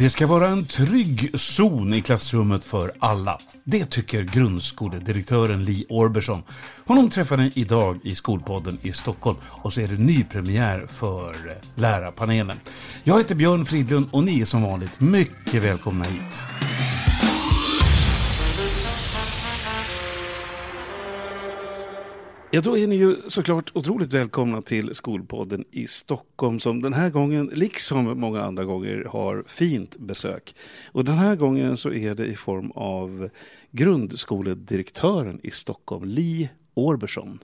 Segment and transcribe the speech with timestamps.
[0.00, 3.38] Det ska vara en trygg zon i klassrummet för alla.
[3.64, 6.42] Det tycker grundskoledirektören Li Orbersson.
[6.86, 11.36] Honom träffade ni idag i Skolpodden i Stockholm och så är det nypremiär för
[11.74, 12.56] lärarpanelen.
[13.04, 16.42] Jag heter Björn Fridlund och ni är som vanligt mycket välkomna hit.
[22.52, 27.10] Ja, då är ni ju såklart otroligt välkomna till Skolpodden i Stockholm som den här
[27.10, 30.54] gången, liksom många andra gånger, har fint besök.
[30.92, 33.28] Och den här gången så är det i form av
[33.70, 37.38] grundskoledirektören i Stockholm, Li Orbersson.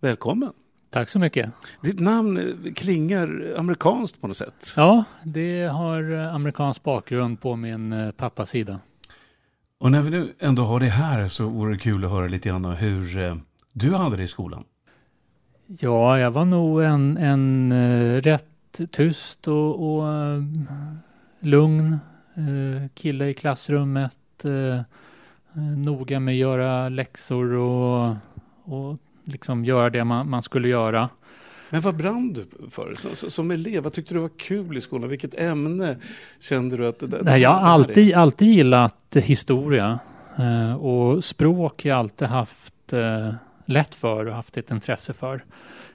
[0.00, 0.52] Välkommen!
[0.90, 1.50] Tack så mycket.
[1.82, 4.72] Ditt namn klingar amerikanskt på något sätt.
[4.76, 8.80] Ja, det har amerikansk bakgrund på min eh, pappas sida.
[9.80, 12.48] Och när vi nu ändå har det här så vore det kul att höra lite
[12.48, 13.36] grann hur eh,
[13.78, 14.64] du hade det i skolan?
[15.66, 20.44] Ja, jag var nog en, en uh, rätt tyst och, och uh,
[21.40, 21.98] lugn
[22.38, 24.14] uh, kille i klassrummet.
[25.76, 28.16] noga med att göra läxor och,
[28.64, 31.08] och liksom göra det man, man skulle göra.
[31.70, 33.82] Men vad brann du för som, som elev?
[33.82, 35.08] Vad tyckte du var kul i skolan?
[35.08, 35.96] Vilket ämne
[36.40, 36.98] kände du att...
[36.98, 39.98] Det, det Nej, jag har alltid, alltid gillat historia
[40.78, 42.92] och språk har jag alltid haft
[43.68, 45.44] lätt för och haft ett intresse för.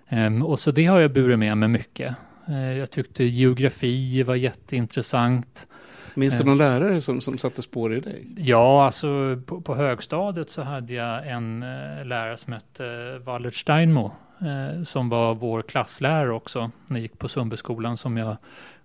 [0.10, 2.16] Um, och så det har jag burit med mig mycket.
[2.50, 5.68] Uh, jag tyckte geografi var jätteintressant.
[6.14, 6.48] Minns du ehm.
[6.48, 8.26] någon lärare som, som satte spår i dig?
[8.38, 14.12] Ja, alltså på, på högstadiet så hade jag en uh, lärare som hette Wallert Steinmo
[14.42, 18.38] uh, som var vår klasslärare också när jag gick på Sundbyskolan som jag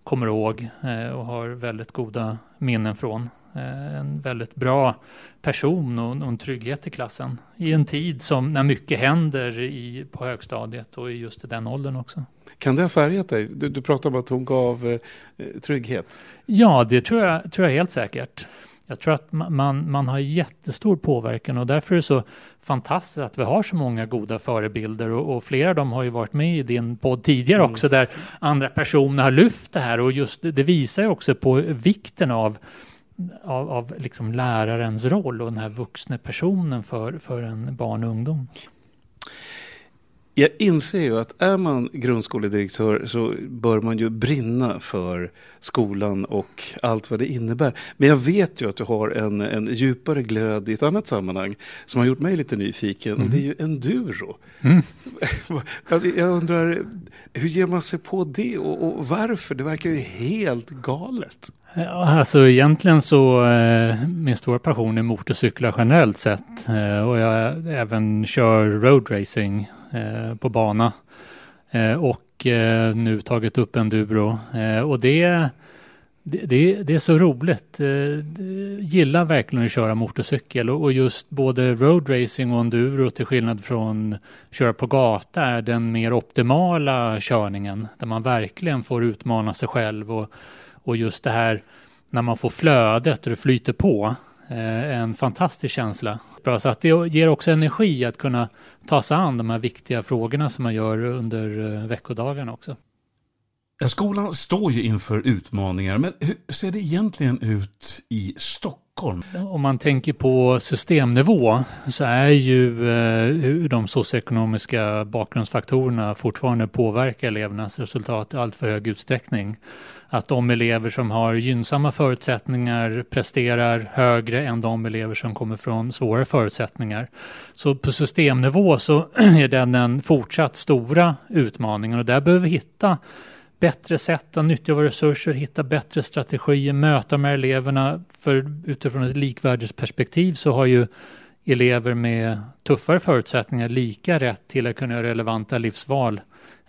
[0.05, 0.69] kommer ihåg
[1.14, 3.30] och har väldigt goda minnen från.
[3.58, 4.95] Eh, en väldigt bra
[5.42, 7.39] person och, en trygghet i klassen.
[7.57, 11.97] I en tid som när mycket händer i, på högstadiet och just i den åldern
[11.97, 12.24] också.
[12.58, 13.48] Kan det ha färgat dig?
[13.55, 14.98] Du, du pratar om att hon gav
[15.36, 16.20] eh, trygghet.
[16.47, 18.47] Ja, det tror jag, tror jag helt säkert.
[18.91, 22.23] Jag tror att man, man har jättestor påverkan och därför är det så
[22.63, 26.11] fantastiskt att vi har så många goda förebilder och, och flera av dem har ju
[26.11, 27.73] varit med i din podd tidigare mm.
[27.73, 28.08] också där
[28.39, 32.58] andra personer har lyft det här och just det visar ju också på vikten av
[33.42, 38.11] av, av liksom lärarens roll och den här vuxna personen för, för en barn och
[38.11, 38.48] ungdom.
[40.38, 46.64] Jag inser ju att är man grundskoledirektör så bör man ju brinna för skolan och
[46.82, 47.74] allt vad det innebär.
[47.96, 51.56] Men jag vet ju att du har en, en djupare glöd i ett annat sammanhang
[51.86, 53.24] som har gjort mig lite nyfiken mm.
[53.24, 54.36] och det är ju enduro.
[54.60, 54.82] Mm.
[56.16, 56.78] jag undrar,
[57.32, 59.55] hur ger man sig på det och, och varför?
[59.55, 61.50] Det verkar ju helt galet.
[61.74, 67.66] Ja, alltså egentligen så eh, min stora passion är motorcyklar generellt sett eh, och jag
[67.68, 70.92] även kör roadracing Eh, på bana
[71.70, 74.38] eh, och eh, nu tagit upp enduro
[74.84, 75.48] och det,
[76.22, 77.76] det, det, är så roligt.
[77.78, 84.16] Jag gillar verkligen att köra motorcykel och, just både roadracing och enduro till skillnad från
[84.50, 90.12] köra på gata är den mer optimala körningen där man verkligen får utmana sig själv
[90.12, 90.32] och
[90.88, 91.62] och just det här
[92.10, 94.14] när man får flödet och det flyter på,
[94.48, 96.19] Eh, en fantastisk känsla.
[96.45, 98.48] Bra, så att det ger också energi att kunna
[98.86, 102.77] ta sig an de här viktiga frågorna som man gör under eh, veckodagarna också.
[103.86, 109.22] Skolan står ju inför utmaningar, men hur ser det egentligen ut i Stockholm?
[109.50, 117.28] Om man tänker på systemnivå så är ju eh, hur de socioekonomiska bakgrundsfaktorerna fortfarande påverkar
[117.28, 119.56] elevernas resultat i allt för hög utsträckning
[120.08, 125.92] att de elever som har gynnsamma förutsättningar presterar högre än de elever som kommer från
[125.92, 127.08] svårare förutsättningar.
[127.55, 132.99] Så på systemnivå så är den den fortsatt stora utmaningen och där behöver vi hitta
[133.60, 138.05] bättre sätt att nyttja våra resurser, hitta bättre strategier, möta med eleverna.
[138.19, 140.87] För utifrån ett likvärdighetsperspektiv så har ju
[141.44, 146.20] elever med tuffare förutsättningar lika rätt till att kunna göra relevanta livsval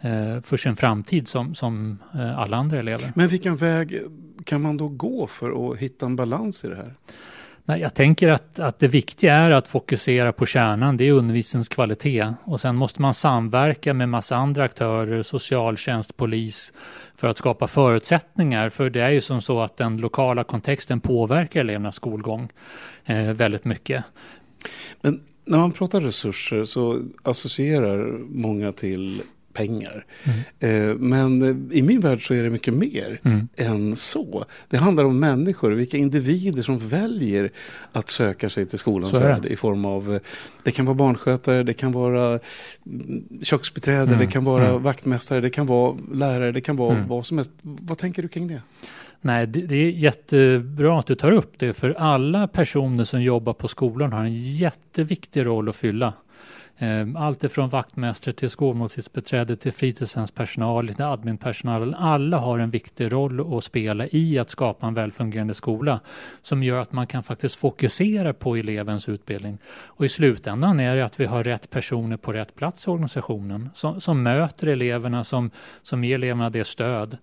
[0.02, 3.12] eh, för sin framtid som, som eh, alla andra elever.
[3.16, 4.02] Men vilken väg
[4.44, 6.94] kan man då gå för att hitta en balans i det här?
[7.70, 11.70] Nej, jag tänker att, att det viktiga är att fokusera på kärnan, det är undervisningens
[11.70, 12.34] kvalitet.
[12.44, 16.74] Och sen måste man samverka med massa andra aktörer, socialtjänst, polis,
[17.16, 18.70] för att skapa förutsättningar.
[18.70, 22.50] För det är ju som så att den lokala kontexten påverkar elevernas skolgång
[23.06, 24.04] eh, väldigt mycket.
[25.02, 29.22] Men när man pratar resurser så associerar många till
[29.60, 30.06] pengar.
[30.60, 31.10] Mm.
[31.10, 31.42] Men
[31.74, 33.48] i min värld så är det mycket mer mm.
[33.56, 34.46] än så.
[34.70, 37.52] Det handlar om människor, vilka individer som väljer
[37.92, 40.22] att söka sig till skolans värld i form av, eh,
[40.64, 42.40] det kan vara barnskötare, det kan vara
[42.86, 44.20] mm, köksbiträde, mm.
[44.20, 44.84] det kan vara mm.
[44.84, 47.08] vaktmästare, det kan vara lärare, det kan vara mm.
[47.08, 47.52] vad som helst.
[47.62, 48.62] Vad tänker du kring det?
[49.22, 53.54] Nej, det, det, är jättebra att du tar upp det, för alla personer som jobbar
[53.54, 56.14] på skolan har en jätteviktig roll att fylla.
[56.82, 61.96] Ehm, allt ifrån vaktmästare till skolmåltidsbiträde till fritidshemspersonal, till adminpersonal.
[62.00, 66.00] Alla har en viktig roll att spela i att skapa en välfungerande skola
[66.42, 69.58] som gör att man kan faktiskt fokusera på elevens utbildning.
[69.68, 73.70] Och i slutändan är det att vi har rätt personer på rätt plats i organisationen
[73.74, 75.52] som, som möter eleverna, som,
[75.82, 77.18] som ger eleverna det stöd.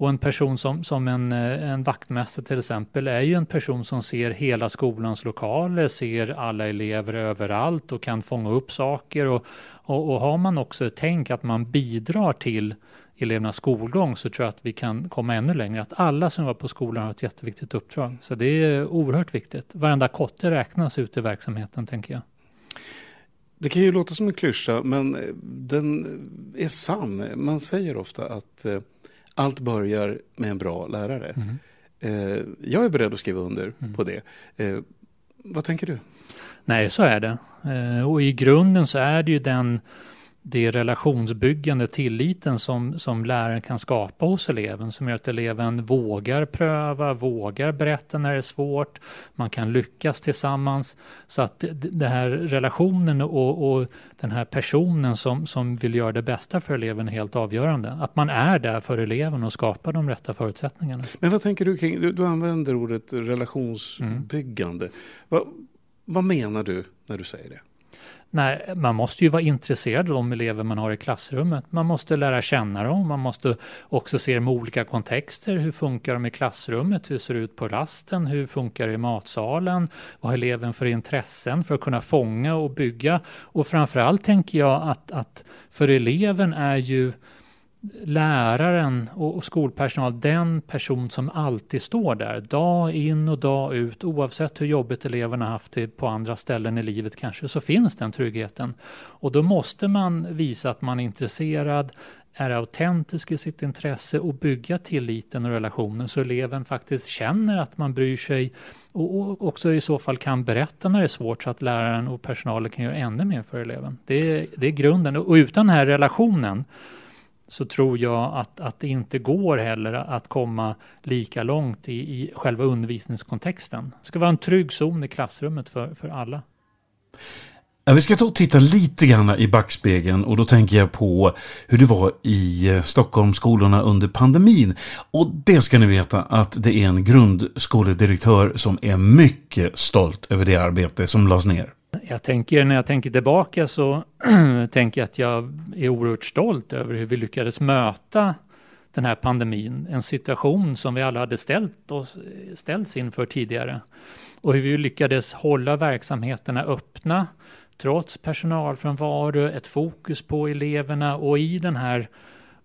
[0.00, 4.02] Och en person som, som en, en vaktmästare till exempel är ju en person som
[4.02, 9.26] ser hela skolans lokaler, ser alla elever överallt och kan fånga upp saker.
[9.26, 12.74] Och, och, och har man också ett tänk att man bidrar till
[13.18, 15.82] elevernas skolgång så tror jag att vi kan komma ännu längre.
[15.82, 18.16] Att alla som var på skolan har ett jätteviktigt uppdrag.
[18.20, 19.66] Så det är oerhört viktigt.
[19.72, 22.22] Varenda kotte räknas ut i verksamheten tänker jag.
[23.58, 26.06] Det kan ju låta som en klyscha men den
[26.56, 27.24] är sann.
[27.36, 28.80] Man säger ofta att eh,
[29.34, 31.34] allt börjar med en bra lärare.
[31.36, 31.58] Mm.
[32.00, 33.94] Eh, jag är beredd att skriva under mm.
[33.94, 34.22] på det.
[34.56, 34.78] Eh,
[35.36, 35.98] vad tänker du?
[36.70, 37.38] Nej, så är det.
[37.64, 39.80] Eh, och i grunden så är det ju den
[40.42, 46.44] det relationsbyggande tilliten som, som läraren kan skapa hos eleven som gör att eleven vågar
[46.44, 49.00] pröva, vågar berätta när det är svårt,
[49.34, 50.96] man kan lyckas tillsammans.
[51.26, 53.86] Så att den här relationen och, och,
[54.20, 57.98] den här personen som, som vill göra det bästa för eleven är helt avgörande.
[58.00, 61.04] Att man är där för eleven och skapar de rätta förutsättningarna.
[61.18, 64.88] Men vad tänker du kring, du, du använder ordet relationsbyggande.
[65.30, 65.66] Mm.
[66.12, 67.60] Vad, menar du när du säger det?
[68.30, 71.64] Nej, man måste ju vara intresserad av de elever man har i klassrummet.
[71.70, 75.56] Man måste lära känna dem, man måste också se dem i olika kontexter.
[75.56, 77.10] Hur funkar de i klassrummet?
[77.10, 78.26] Hur ser det ut på rasten?
[78.26, 79.88] Hur funkar det i matsalen?
[80.20, 83.20] Vad har eleven för intressen för att kunna fånga och bygga?
[83.28, 87.12] Och framförallt tänker jag att, att för eleven är ju
[88.04, 94.60] läraren och skolpersonal den person som alltid står där dag in och dag ut oavsett
[94.60, 98.74] hur jobbigt eleverna haft det på andra ställen i livet kanske så finns den tryggheten.
[98.92, 101.92] Och då måste man visa att man är intresserad,
[102.34, 107.78] är autentisk i sitt intresse och bygga tilliten och relationen så eleven faktiskt känner att
[107.78, 108.52] man bryr sig
[108.92, 112.22] och också i så fall kan berätta när det är svårt så att läraren och
[112.22, 113.98] personalen kan göra ännu mer för eleven.
[114.06, 116.64] Det är, det är grunden och utan den här relationen
[117.50, 122.32] så tror jag att, att det inte går heller att komma lika långt i, i
[122.34, 123.94] själva undervisningskontexten.
[124.00, 126.42] Det ska vara en trygg zon i klassrummet för, för alla.
[127.84, 131.36] Ja, vi ska ta och titta lite grann i backspegeln och då tänker jag på
[131.68, 134.74] hur det var i eh, Stockholmsskolorna under pandemin.
[135.10, 140.44] Och det ska ni veta att det är en grundskoledirektör som är mycket stolt över
[140.44, 141.72] det arbete som lades ner.
[142.10, 144.02] Jag tänker, när jag tänker tillbaka så
[144.70, 148.34] tänker jag att jag är oerhört stolt över hur vi lyckades möta
[148.94, 149.86] den här pandemin.
[149.90, 152.16] En situation som vi alla hade ställt oss,
[152.54, 153.80] ställts inför tidigare.
[154.40, 157.26] Och hur vi lyckades hålla verksamheterna öppna
[157.76, 162.08] trots personalfrånvaro, ett fokus på eleverna och i den här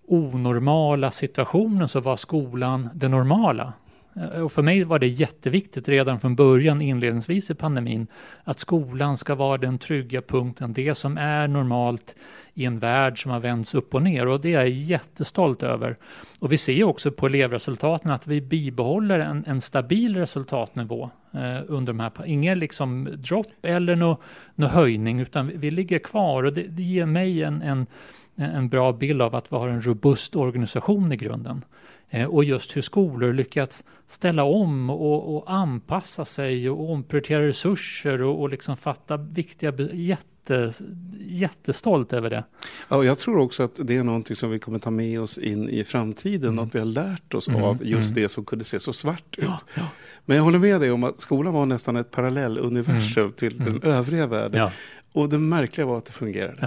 [0.07, 3.73] onormala situationen så var skolan det normala.
[4.15, 8.07] Eh, och för mig var det jätteviktigt redan från början inledningsvis i pandemin
[8.43, 12.15] att skolan ska vara den trygga punkten, det som är normalt
[12.53, 15.95] i en värld som har vänts upp och ner och det är jag jättestolt över.
[16.39, 21.93] Och vi ser också på elevresultaten att vi bibehåller en, en stabil resultatnivå eh, under
[21.93, 24.17] de här, ingen liksom dropp eller någon
[24.55, 27.87] no höjning utan vi, vi, ligger kvar och det, det ger mig en, en
[28.35, 31.65] en bra bild av att vi har en robust organisation i grunden.
[32.09, 38.21] Eh, och just hur skolor lyckats ställa om och, och anpassa sig och omprioritera resurser
[38.21, 40.73] och, och liksom fatta viktiga jätte,
[41.19, 42.43] jättestolt över det.
[42.89, 45.69] Ja, jag tror också att det är någonting som vi kommer ta med oss in
[45.69, 46.49] i framtiden.
[46.49, 46.65] Mm.
[46.65, 47.63] Att vi har lärt oss mm.
[47.63, 48.23] av just mm.
[48.23, 49.43] det som kunde se så svart ut.
[49.45, 49.87] Ja, ja.
[50.25, 53.33] Men jag håller med dig om att skolan var nästan ett parallelluniversum mm.
[53.33, 53.81] till den mm.
[53.83, 54.59] övriga världen.
[54.59, 54.71] Ja.
[55.11, 56.57] Och det märkliga var att det fungerade.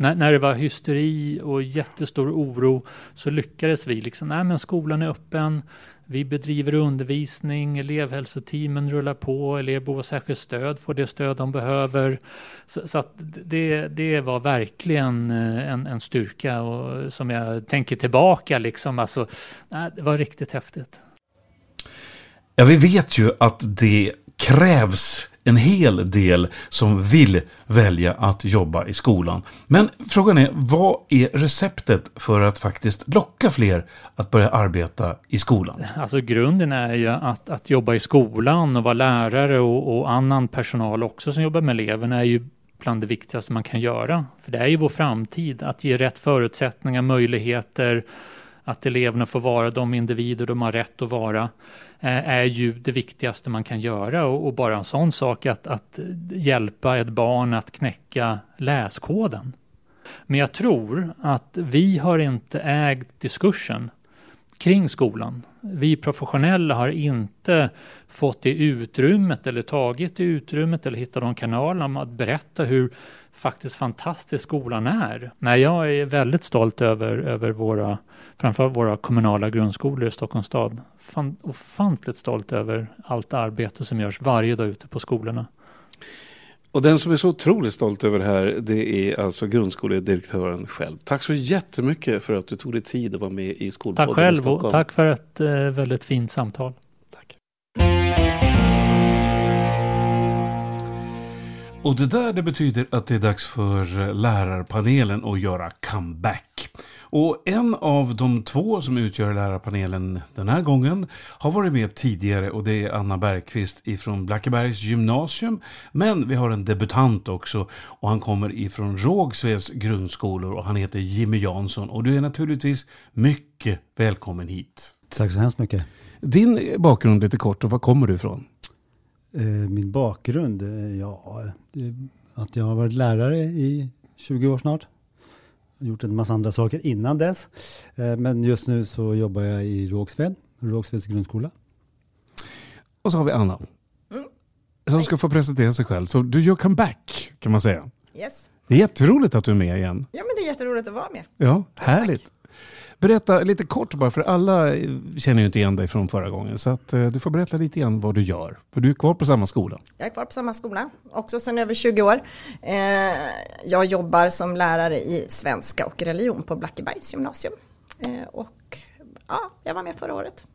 [0.00, 5.02] När, när det var hysteri och jättestor oro så lyckades vi liksom, nej men skolan
[5.02, 5.62] är öppen,
[6.04, 10.78] vi bedriver undervisning, elevhälsoteamen rullar på, elever och särskilt stöd.
[10.78, 12.18] Får det stöd de behöver.
[12.66, 13.12] Så, så att
[13.44, 19.26] det, det var verkligen eh, en, en styrka och som jag tänker tillbaka liksom, alltså,
[19.68, 21.02] nej, det var riktigt häftigt.
[22.56, 28.86] Ja, vi vet ju att det krävs en hel del som vill välja att jobba
[28.86, 29.42] i skolan.
[29.66, 35.38] Men frågan är, vad är receptet för att faktiskt locka fler att börja arbeta i
[35.38, 35.84] skolan?
[35.96, 40.48] Alltså grunden är ju att, att jobba i skolan och vara lärare och, och annan
[40.48, 42.46] personal också som jobbar med eleverna är ju
[42.78, 44.26] bland det viktigaste man kan göra.
[44.42, 48.02] För det är ju vår framtid, att ge rätt förutsättningar, möjligheter,
[48.68, 51.42] att eleverna får vara de individer de har rätt att vara
[52.00, 55.98] eh, är ju det viktigaste man kan göra och, bara en sån sak att, att
[56.30, 59.52] hjälpa ett barn att knäcka läskoden.
[60.26, 63.90] Men jag tror att vi har inte ägt diskursen
[64.58, 65.42] kring skolan.
[65.60, 67.70] Vi professionella har inte
[68.08, 72.90] fått det utrymmet eller tagit det utrymmet eller hittat de kanalerna Om att berätta hur
[73.32, 75.30] faktiskt fantastisk skolan är.
[75.38, 77.98] Nej, jag är väldigt stolt över, över våra,
[78.40, 80.80] framförallt våra kommunala grundskolor i Stockholms stad.
[80.98, 85.46] Fan, ofantligt stolt över allt arbete som görs varje dag ute på skolorna.
[86.72, 90.96] Och den som är så otroligt stolt över det här, det är alltså grundskoledirektören själv.
[91.04, 94.16] Tack så jättemycket för att du tog dig tid att vara med i Skolpodden Tack
[94.16, 96.72] själv och tack för ett eh, väldigt fint samtal.
[97.14, 97.36] Tack.
[101.82, 106.70] Och det där det betyder att det är dags för lärarpanelen att göra comeback.
[107.10, 111.06] Och en av de två som utgör lärarpanelen den här gången
[111.38, 115.60] har varit med tidigare och det är Anna Bergqvist ifrån Blackebergs gymnasium.
[115.92, 120.98] Men vi har en debutant också och han kommer ifrån Rågsveds grundskolor och han heter
[120.98, 124.94] Jimmy Jansson och du är naturligtvis mycket välkommen hit.
[125.08, 125.82] Tack så hemskt mycket.
[126.20, 128.44] Din bakgrund lite kort och var kommer du ifrån?
[129.32, 130.62] Eh, min bakgrund?
[130.62, 131.42] Eh, ja,
[132.34, 134.86] att jag har varit lärare i 20 år snart
[135.78, 137.48] gjort en massa andra saker innan dess.
[137.94, 141.50] Eh, men just nu så jobbar jag i Rågsved, Rågsveds grundskola.
[143.02, 143.58] Och så har vi Anna.
[144.90, 146.06] Som ska få presentera sig själv.
[146.06, 147.90] Så du gör comeback kan man säga.
[148.14, 148.48] Yes.
[148.66, 150.06] Det är jätteroligt att du är med igen.
[150.12, 151.24] Ja, men det är jätteroligt att vara med.
[151.36, 152.24] Ja, härligt.
[152.24, 152.32] Tack.
[153.00, 154.72] Berätta lite kort bara, för alla
[155.18, 156.58] känner ju inte igen dig från förra gången.
[156.58, 158.58] Så att, eh, du får berätta lite grann vad du gör.
[158.72, 159.78] För du är kvar på samma skola.
[159.96, 162.22] Jag är kvar på samma skola, också sedan över 20 år.
[162.62, 162.74] Eh,
[163.66, 167.54] jag jobbar som lärare i svenska och religion på Blackebergs gymnasium.
[167.98, 168.78] Eh, och
[169.28, 170.46] ja, jag var med förra året.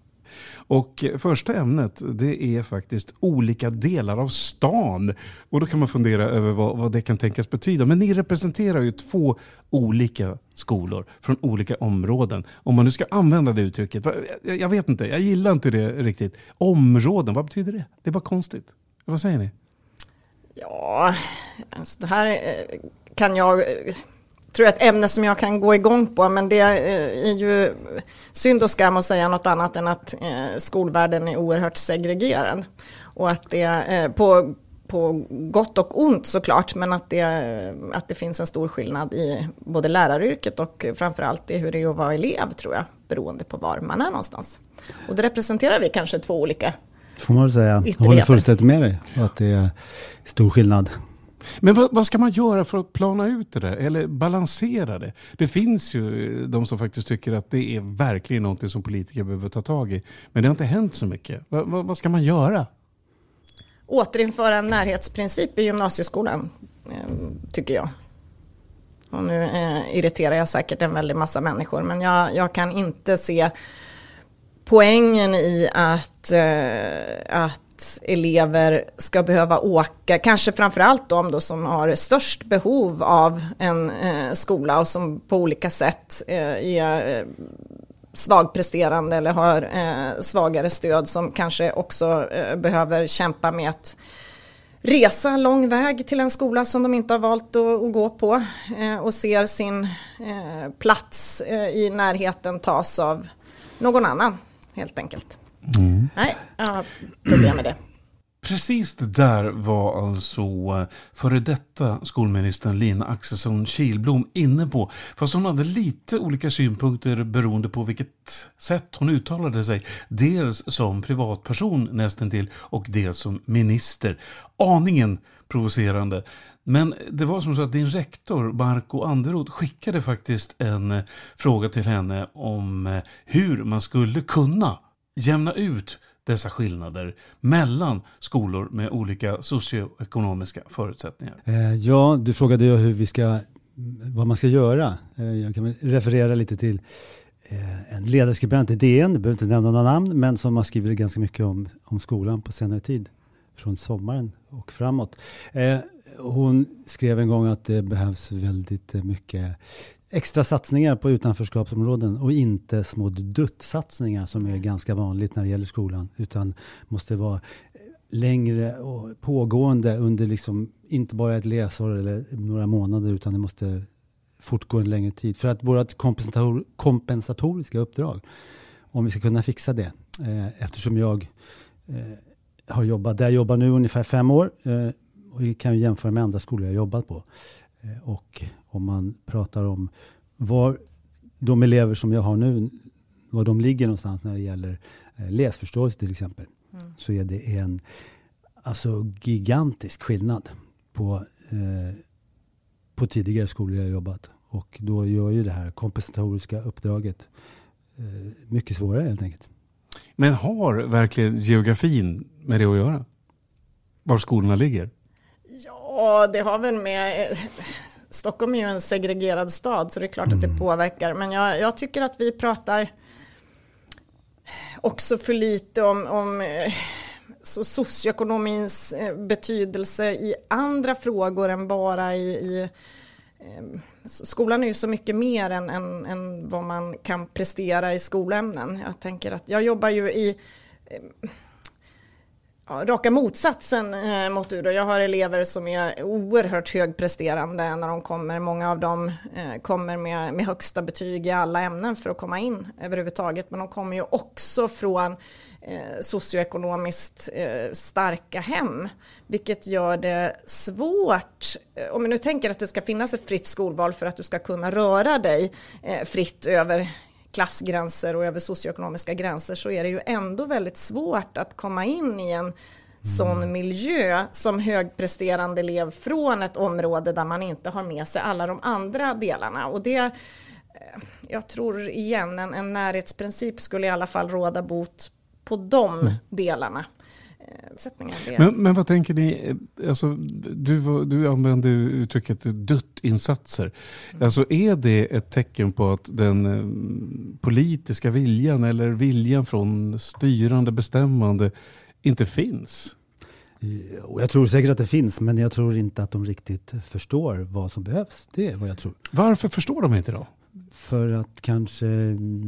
[0.68, 5.14] Och första ämnet det är faktiskt olika delar av stan.
[5.50, 7.86] Och då kan man fundera över vad, vad det kan tänkas betyda.
[7.86, 9.40] Men ni representerar ju två
[9.70, 12.44] olika skolor från olika områden.
[12.54, 14.06] Om man nu ska använda det uttrycket.
[14.44, 16.38] Jag, jag vet inte, jag gillar inte det riktigt.
[16.58, 17.86] Områden, vad betyder det?
[18.04, 18.68] Det är bara konstigt.
[19.06, 19.50] Vad säger ni?
[20.56, 21.16] Ja,
[21.70, 23.96] alltså det här eh, kan jag eh,
[24.54, 27.74] tror jag ett ämne som jag kan gå igång på, men det eh, är ju
[28.32, 32.66] synd och skam att säga något annat än att eh, skolvärlden är oerhört segregerad.
[33.02, 34.56] Och att det eh, på,
[34.88, 37.24] på gott och ont såklart, men att det,
[37.94, 41.88] att det finns en stor skillnad i både läraryrket och framförallt i hur det är
[41.88, 44.60] att vara elev tror jag, beroende på var man är någonstans.
[45.10, 46.74] Och det representerar vi kanske två olika
[47.18, 47.84] Får man säga.
[47.86, 49.70] Jag håller fullständigt med dig att det är
[50.24, 50.90] stor skillnad.
[51.60, 53.78] Men vad, vad, ska man göra för att plana ut det där?
[53.78, 55.14] Eller balansera det?
[55.38, 59.24] Det finns ju eh, de som faktiskt tycker att det är verkligen någonting som politiker
[59.24, 60.04] behöver ta tag i.
[60.32, 61.42] Men det har inte hänt så mycket.
[61.50, 62.68] Va, va, vad ska man göra?
[63.86, 66.50] Återinföra en närhetsprincip i gymnasieskolan,
[66.86, 67.90] eh, tycker jag.
[69.10, 73.18] Och nu eh, irriterar jag säkert en väldig massa människor, men jag, jag kan inte
[73.18, 73.50] se
[74.66, 77.63] poängen i att, eh, att
[78.02, 84.34] elever ska behöva åka, kanske framförallt de då som har störst behov av en eh,
[84.34, 87.26] skola och som på olika sätt eh, är eh,
[88.14, 93.98] svagpresterande eller har eh, svagare stöd som kanske också eh, behöver kämpa med att
[94.82, 98.44] resa lång väg till en skola som de inte har valt att, att gå på
[98.80, 99.84] eh, och ser sin
[100.20, 103.28] eh, plats eh, i närheten tas av
[103.78, 104.38] någon annan
[104.76, 105.38] helt enkelt.
[105.78, 106.10] Mm.
[106.16, 106.86] Nej, jag har
[107.24, 107.76] problem med det.
[108.44, 114.92] Precis det där var alltså eh, före detta skolministern Lina Axelsson Kilblom inne på.
[115.16, 119.86] Fast hon hade lite olika synpunkter beroende på vilket sätt hon uttalade sig.
[120.10, 124.20] Dels som privatperson nästintill och dels som minister.
[124.58, 125.18] Aningen
[125.48, 126.24] provocerande.
[126.64, 131.04] Men det var som så att din rektor Marco Anderoth skickade faktiskt en eh,
[131.36, 134.80] fråga till henne om eh, hur man skulle kunna
[135.16, 141.42] jämna ut dessa skillnader mellan skolor med olika socioekonomiska förutsättningar?
[141.46, 143.40] Eh, ja, du frågade ju hur vi ska,
[144.16, 144.98] vad man ska göra.
[145.16, 146.82] Eh, jag kan referera lite till
[147.44, 150.98] eh, en ledarskribent i DN, jag behöver inte nämna några namn, men som har skrivit
[150.98, 153.10] ganska mycket om, om skolan på senare tid,
[153.56, 155.16] från sommaren och framåt.
[156.20, 159.56] Hon skrev en gång att det behövs väldigt mycket
[160.14, 165.66] extra satsningar på utanförskapsområden och inte små duttsatsningar som är ganska vanligt när det gäller
[165.66, 166.10] skolan.
[166.18, 166.54] Utan
[166.88, 167.42] måste vara
[168.10, 173.84] längre och pågående under liksom inte bara ett läsår eller några månader utan det måste
[174.40, 175.38] fortgå en längre tid.
[175.38, 178.26] För att vårt kompensator, kompensatoriska uppdrag,
[178.82, 181.30] om vi ska kunna fixa det, eh, eftersom jag
[181.88, 182.18] eh,
[182.68, 184.90] har jobbat, där jag jobbar nu ungefär fem år, eh,
[185.32, 187.24] och vi kan ju jämföra med andra skolor jag jobbat på.
[187.82, 189.90] Eh, och om man pratar om
[190.38, 190.80] var
[191.40, 192.70] de elever som jag har nu,
[193.30, 194.80] var de ligger någonstans när det gäller
[195.16, 196.94] eh, läsförståelse till exempel, mm.
[196.98, 197.82] så är det en
[198.56, 200.50] alltså, gigantisk skillnad
[200.94, 201.96] på, eh,
[202.96, 204.30] på tidigare skolor jag jobbat.
[204.48, 207.28] Och då gör ju det här kompensatoriska uppdraget
[207.98, 209.50] eh, mycket svårare helt enkelt.
[210.16, 213.06] Men har verkligen geografin med det att göra?
[214.04, 214.90] Var skolorna ligger?
[215.66, 217.38] Ja, det har väl med...
[218.10, 220.38] Stockholm är ju en segregerad stad så det är klart mm.
[220.38, 220.60] att det mm.
[220.60, 221.14] påverkar.
[221.14, 222.92] Men jag, jag, tycker att vi pratar
[224.82, 226.44] också för lite om, om
[227.44, 232.70] så socioekonomins eh, betydelse i andra frågor än bara i, i
[233.46, 238.00] Ehm, skolan är ju så mycket mer än, än, än, vad man kan prestera i
[238.00, 238.82] skolämnen.
[238.86, 240.38] Jag tänker att jag jobbar ju i
[240.86, 241.30] ehm,
[242.68, 244.72] ja, raka motsatsen eh, mot du.
[244.72, 248.40] Jag har elever som är oerhört högpresterande när de kommer.
[248.40, 252.40] Många av dem eh, kommer med, med högsta betyg i alla ämnen för att komma
[252.40, 253.52] in överhuvudtaget.
[253.52, 255.16] Men de kommer ju också från
[255.68, 258.90] eh, socioekonomiskt eh, starka hem.
[259.28, 263.46] Vilket gör det svårt, eh, om vi nu tänker att det ska finnas ett fritt
[263.46, 265.52] skolval för att du ska kunna röra dig
[265.84, 266.90] eh, fritt över
[267.32, 272.20] klassgränser och över socioekonomiska gränser så är det ju ändå väldigt svårt att komma in
[272.20, 272.54] i en
[273.02, 273.52] sån mm.
[273.52, 278.60] miljö som högpresterande elev från ett område där man inte har med sig alla de
[278.62, 279.68] andra delarna.
[279.68, 280.12] Och det,
[281.28, 285.12] jag tror igen, en, en närhetsprincip skulle i alla fall råda bot
[285.44, 286.14] på de mm.
[286.30, 286.86] delarna.
[287.40, 289.56] Eh, men, men vad tänker ni,
[289.88, 290.16] alltså,
[290.56, 293.72] du, du använde uttrycket dutt-insatser.
[294.12, 294.24] Mm.
[294.24, 300.72] Alltså, är det ett tecken på att den eh, politiska viljan eller viljan från styrande
[300.72, 301.52] bestämmande
[302.02, 302.96] inte finns?
[304.18, 307.72] Jag tror säkert att det finns, men jag tror inte att de riktigt förstår vad
[307.72, 308.30] som behövs.
[308.34, 308.94] Det är vad jag tror.
[309.12, 310.28] Varför förstår de inte då?
[310.72, 311.86] För att kanske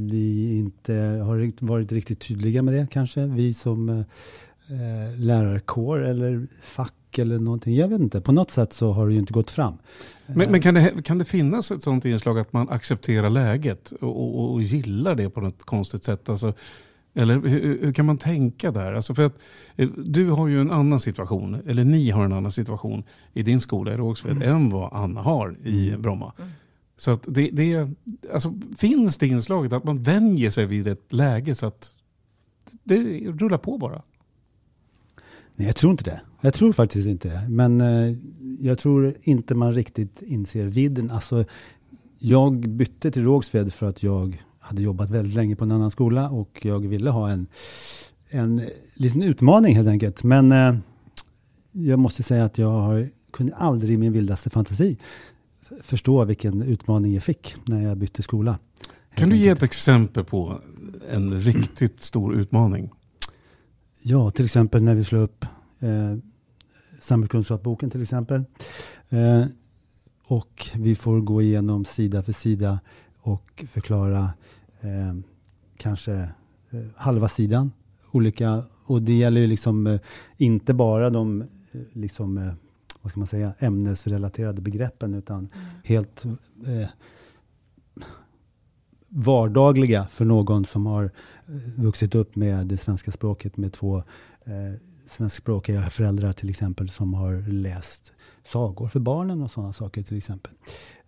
[0.10, 3.26] vi inte har varit riktigt tydliga med det kanske.
[3.26, 7.76] Vi som eh, lärarkår eller fack eller någonting.
[7.76, 8.22] Jag vet inte.
[8.22, 9.74] På något sätt så har det ju inte gått fram.
[10.26, 14.40] Men, men kan, det, kan det finnas ett sånt inslag att man accepterar läget och,
[14.40, 16.30] och, och gillar det på något konstigt sätt?
[16.30, 16.54] Alltså,
[17.14, 18.94] eller hur, hur, kan man tänka där?
[18.94, 19.40] Alltså för att,
[19.76, 23.62] eh, du har ju en annan situation, eller ni har en annan situation i din
[23.62, 24.50] skola i Rågsved mm.
[24.50, 26.02] än vad Anna har i mm.
[26.02, 26.34] Bromma.
[26.38, 26.52] Mm.
[26.98, 27.90] Så att det, det,
[28.34, 31.92] alltså, finns det inslaget att man vänjer sig vid ett läge så att
[32.84, 34.02] det rullar på bara?
[35.56, 36.22] Nej, jag tror inte det.
[36.42, 37.50] Jag tror faktiskt inte det.
[37.50, 38.18] Men eh,
[38.60, 41.12] jag tror inte man riktigt inser vidden.
[41.12, 41.46] Alltså,
[42.20, 46.30] jag bytte till Rågsved för att jag hade jobbat väldigt länge på en annan skola
[46.30, 47.48] och jag ville ha en,
[48.30, 48.62] en
[48.96, 50.24] liten utmaning helt enkelt.
[50.24, 50.76] Men eh,
[51.72, 54.98] jag måste säga att jag har, kunde aldrig i min vildaste fantasi
[55.82, 58.60] förstå vilken utmaning jag fick när jag bytte skola.
[59.16, 60.62] Kan du ge ett exempel på
[61.12, 62.92] en riktigt stor utmaning?
[64.02, 65.46] Ja, till exempel när vi slår upp
[65.80, 66.18] eh,
[67.00, 68.44] samhällskunskapsboken till exempel.
[69.10, 69.46] Eh,
[70.28, 72.80] och vi får gå igenom sida för sida
[73.20, 74.30] och förklara
[74.82, 75.16] eh,
[75.78, 76.14] kanske
[76.70, 77.72] eh, halva sidan.
[78.12, 80.00] Olika, och det gäller ju liksom eh,
[80.38, 81.48] inte bara de eh,
[81.94, 82.54] liksom, eh,
[83.06, 85.50] vad ska man säga, ämnesrelaterade begreppen utan mm.
[85.84, 86.26] helt
[86.66, 86.90] eh,
[89.10, 91.12] vardagliga för någon som har
[91.76, 93.98] vuxit upp med det svenska språket med två
[94.46, 98.14] eh, svenskspråkiga föräldrar till exempel som har läst
[98.48, 100.52] sagor för barnen och sådana saker till exempel.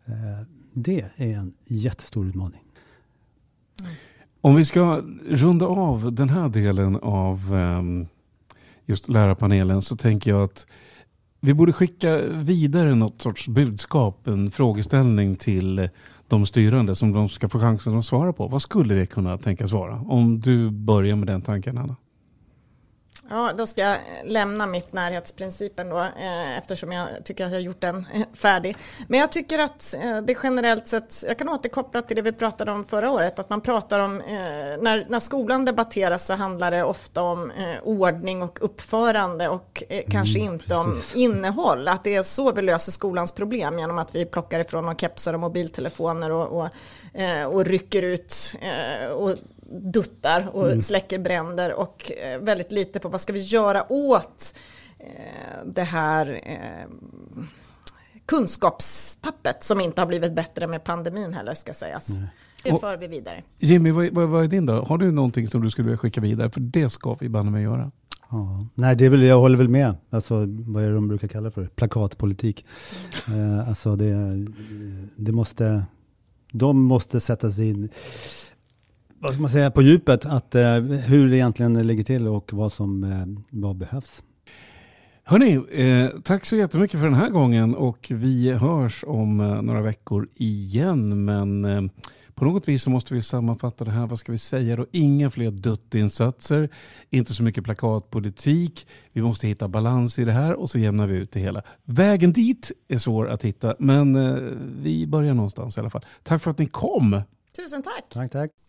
[0.05, 2.63] Eh, det är en jättestor utmaning.
[4.41, 8.07] Om vi ska runda av den här delen av um,
[8.85, 10.67] just lärarpanelen så tänker jag att
[11.47, 15.89] vi borde skicka vidare något sorts budskap, en frågeställning till
[16.27, 18.47] de styrande som de ska få chansen att svara på.
[18.47, 19.95] Vad skulle det kunna tänkas vara?
[19.95, 21.95] Om du börjar med den tanken, Anna.
[23.29, 27.63] Ja, då ska jag lämna mitt närhetsprincipen då, eh, eftersom jag tycker att jag har
[27.63, 28.77] gjort den eh, färdig.
[29.07, 32.71] Men jag tycker att eh, det generellt sett, jag kan återkoppla till det vi pratade
[32.71, 36.83] om förra året, att man pratar om, eh, när, när skolan debatteras så handlar det
[36.83, 37.51] ofta om
[37.83, 42.61] ordning och uppförande och eh, kanske mm, inte om innehåll, att det är så vi
[42.61, 46.69] löser skolans problem genom att vi plockar ifrån och kepsar och mobiltelefoner och, och,
[47.53, 48.55] och rycker ut
[49.15, 49.35] och
[49.69, 50.81] duttar och mm.
[50.81, 54.55] släcker bränder och eh, väldigt lite på vad ska vi göra åt
[54.99, 56.91] eh, det här eh,
[58.25, 62.09] kunskapstappet som inte har blivit bättre med pandemin heller ska sägas.
[62.09, 62.27] Nej.
[62.63, 63.43] Det och, för vi vidare.
[63.59, 64.73] Jimmy, vad, vad, vad, är din då?
[64.73, 66.49] Har du någonting som du skulle vilja skicka vidare?
[66.49, 67.91] För det ska vi banne mig göra.
[68.29, 69.95] Ja, nej, det är väl, jag håller väl med.
[70.09, 71.67] Alltså, vad är det de brukar kalla för?
[71.67, 72.65] Plakatpolitik.
[73.27, 73.59] Mm.
[73.59, 74.45] Eh, alltså det,
[75.15, 75.85] det måste,
[76.51, 77.89] de måste sätta sig in
[79.19, 82.73] vad ska man säga, på djupet, att, eh, hur det egentligen ligger till och vad
[82.73, 84.23] som eh, vad behövs.
[85.23, 89.81] Hörni, eh, tack så jättemycket för den här gången och vi hörs om eh, några
[89.81, 91.25] veckor igen.
[91.25, 91.81] Men eh,
[92.35, 94.07] på något vis så måste vi sammanfatta det här.
[94.07, 94.85] Vad ska vi säga då?
[94.91, 96.69] Inga fler duttinsatser,
[97.09, 98.87] inte så mycket plakatpolitik.
[99.13, 101.63] Vi måste hitta balans i det här och så jämnar vi ut det hela.
[101.83, 104.35] Vägen dit är svår att hitta, men eh,
[104.81, 106.05] vi börjar någonstans i alla fall.
[106.23, 107.21] Tack för att ni kom!
[107.55, 108.09] Tusen tack!
[108.09, 108.66] Tack, tack!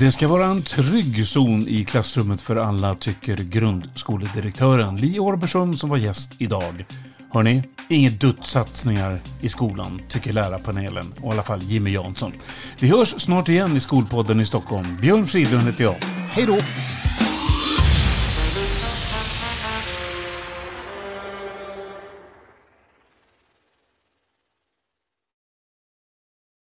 [0.00, 5.90] Det ska vara en trygg zon i klassrummet för alla, tycker grundskoledirektören Li Orbersson som
[5.90, 6.84] var gäst idag.
[7.30, 12.32] Hörni, inget duttsatsningar i skolan, tycker lärarpanelen och i alla fall Jimmy Jansson.
[12.80, 14.96] Vi hörs snart igen i Skolpodden i Stockholm.
[15.00, 15.96] Björn Fridlund heter jag.
[16.30, 16.58] Hej då!